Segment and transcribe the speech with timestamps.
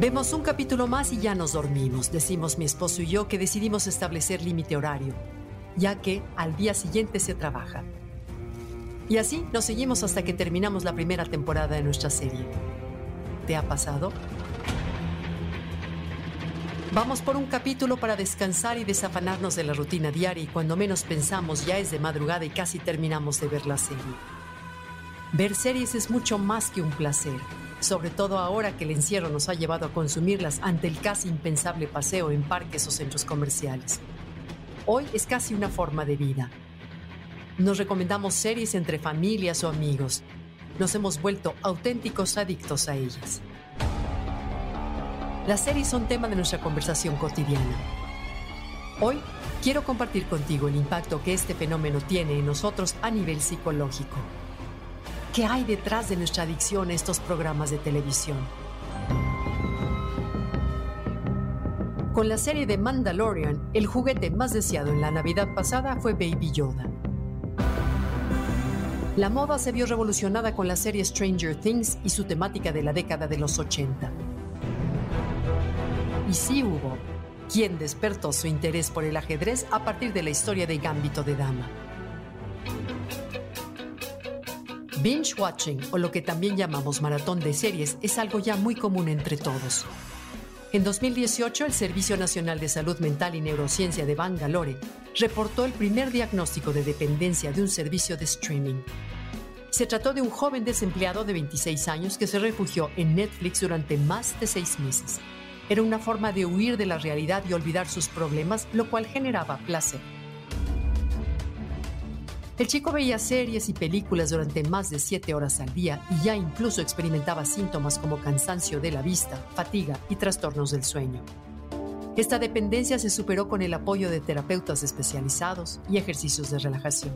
[0.00, 3.88] Vemos un capítulo más y ya nos dormimos, decimos mi esposo y yo que decidimos
[3.88, 5.12] establecer límite horario,
[5.76, 7.82] ya que al día siguiente se trabaja.
[9.08, 12.46] Y así nos seguimos hasta que terminamos la primera temporada de nuestra serie.
[13.48, 14.12] ¿Te ha pasado?
[16.92, 21.02] Vamos por un capítulo para descansar y desafanarnos de la rutina diaria y cuando menos
[21.02, 24.14] pensamos ya es de madrugada y casi terminamos de ver la serie.
[25.32, 27.40] Ver series es mucho más que un placer
[27.80, 31.86] sobre todo ahora que el encierro nos ha llevado a consumirlas ante el casi impensable
[31.86, 34.00] paseo en parques o centros comerciales.
[34.86, 36.50] Hoy es casi una forma de vida.
[37.58, 40.22] Nos recomendamos series entre familias o amigos.
[40.78, 43.40] Nos hemos vuelto auténticos adictos a ellas.
[45.46, 47.76] Las series son tema de nuestra conversación cotidiana.
[49.00, 49.20] Hoy
[49.62, 54.16] quiero compartir contigo el impacto que este fenómeno tiene en nosotros a nivel psicológico.
[55.38, 58.38] ¿Qué hay detrás de nuestra adicción a estos programas de televisión?
[62.12, 66.50] Con la serie de Mandalorian, el juguete más deseado en la Navidad pasada fue Baby
[66.50, 66.88] Yoda.
[69.16, 72.92] La moda se vio revolucionada con la serie Stranger Things y su temática de la
[72.92, 74.10] década de los 80.
[76.28, 76.98] Y sí hubo
[77.48, 81.36] quien despertó su interés por el ajedrez a partir de la historia de Gambito de
[81.36, 81.87] Dama.
[85.02, 89.08] Binge watching, o lo que también llamamos maratón de series, es algo ya muy común
[89.08, 89.86] entre todos.
[90.72, 94.76] En 2018, el Servicio Nacional de Salud Mental y Neurociencia de Bangalore
[95.18, 98.82] reportó el primer diagnóstico de dependencia de un servicio de streaming.
[99.70, 103.96] Se trató de un joven desempleado de 26 años que se refugió en Netflix durante
[103.96, 105.20] más de seis meses.
[105.68, 109.58] Era una forma de huir de la realidad y olvidar sus problemas, lo cual generaba
[109.58, 110.00] placer.
[112.58, 116.34] El chico veía series y películas durante más de siete horas al día y ya
[116.34, 121.22] incluso experimentaba síntomas como cansancio de la vista, fatiga y trastornos del sueño.
[122.16, 127.14] Esta dependencia se superó con el apoyo de terapeutas especializados y ejercicios de relajación.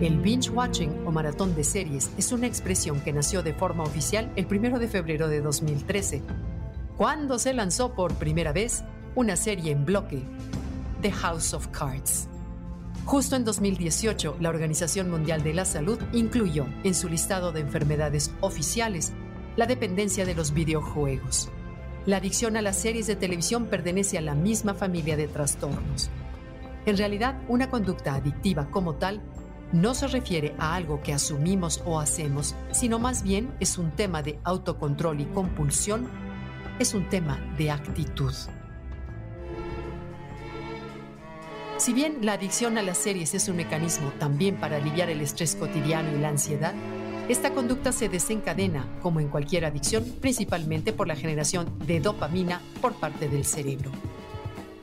[0.00, 4.32] El binge watching o maratón de series es una expresión que nació de forma oficial
[4.36, 6.22] el 1 de febrero de 2013,
[6.96, 8.84] cuando se lanzó por primera vez
[9.14, 10.24] una serie en bloque
[11.00, 12.28] The House of Cards.
[13.04, 18.32] Justo en 2018, la Organización Mundial de la Salud incluyó en su listado de enfermedades
[18.40, 19.12] oficiales
[19.56, 21.50] la dependencia de los videojuegos.
[22.04, 26.10] La adicción a las series de televisión pertenece a la misma familia de trastornos.
[26.84, 29.22] En realidad, una conducta adictiva como tal
[29.70, 34.22] no se refiere a algo que asumimos o hacemos, sino más bien es un tema
[34.22, 36.08] de autocontrol y compulsión,
[36.80, 38.34] es un tema de actitud.
[41.88, 45.56] Si bien la adicción a las series es un mecanismo también para aliviar el estrés
[45.56, 46.74] cotidiano y la ansiedad,
[47.30, 52.92] esta conducta se desencadena, como en cualquier adicción, principalmente por la generación de dopamina por
[52.92, 53.90] parte del cerebro.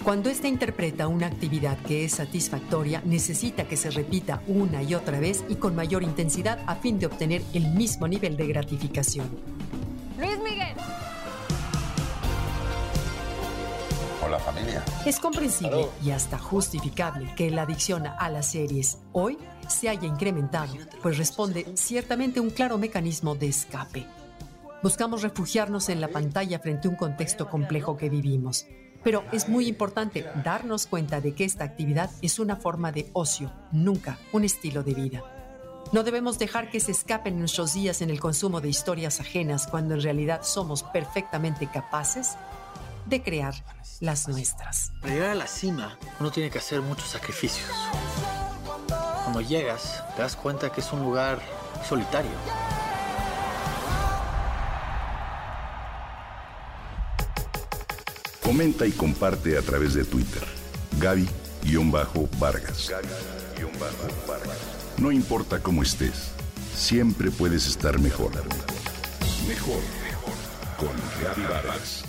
[0.03, 5.19] Cuando ésta interpreta una actividad que es satisfactoria, necesita que se repita una y otra
[5.19, 9.54] vez y con mayor intensidad a fin de obtener el mismo nivel de gratificación.
[15.05, 19.37] Es comprensible y hasta justificable que la adicción a las series hoy
[19.67, 24.05] se haya incrementado, pues responde ciertamente a un claro mecanismo de escape.
[24.83, 28.65] Buscamos refugiarnos en la pantalla frente a un contexto complejo que vivimos.
[29.03, 33.51] Pero es muy importante darnos cuenta de que esta actividad es una forma de ocio,
[33.71, 35.23] nunca un estilo de vida.
[35.91, 39.93] No debemos dejar que se escapen nuestros días en el consumo de historias ajenas cuando
[39.93, 42.35] en realidad somos perfectamente capaces
[43.05, 43.53] de crear
[43.99, 44.91] las nuestras.
[45.01, 47.69] Para llegar a la cima, uno tiene que hacer muchos sacrificios.
[49.23, 51.39] Cuando llegas, te das cuenta que es un lugar
[51.87, 52.31] solitario.
[58.43, 60.43] Comenta y comparte a través de Twitter.
[60.99, 62.91] Gaby-Vargas.
[64.97, 66.31] No importa cómo estés,
[66.73, 68.31] siempre puedes estar mejor.
[69.47, 70.33] Mejor, mejor.
[70.77, 72.05] Con Gaby Vargas.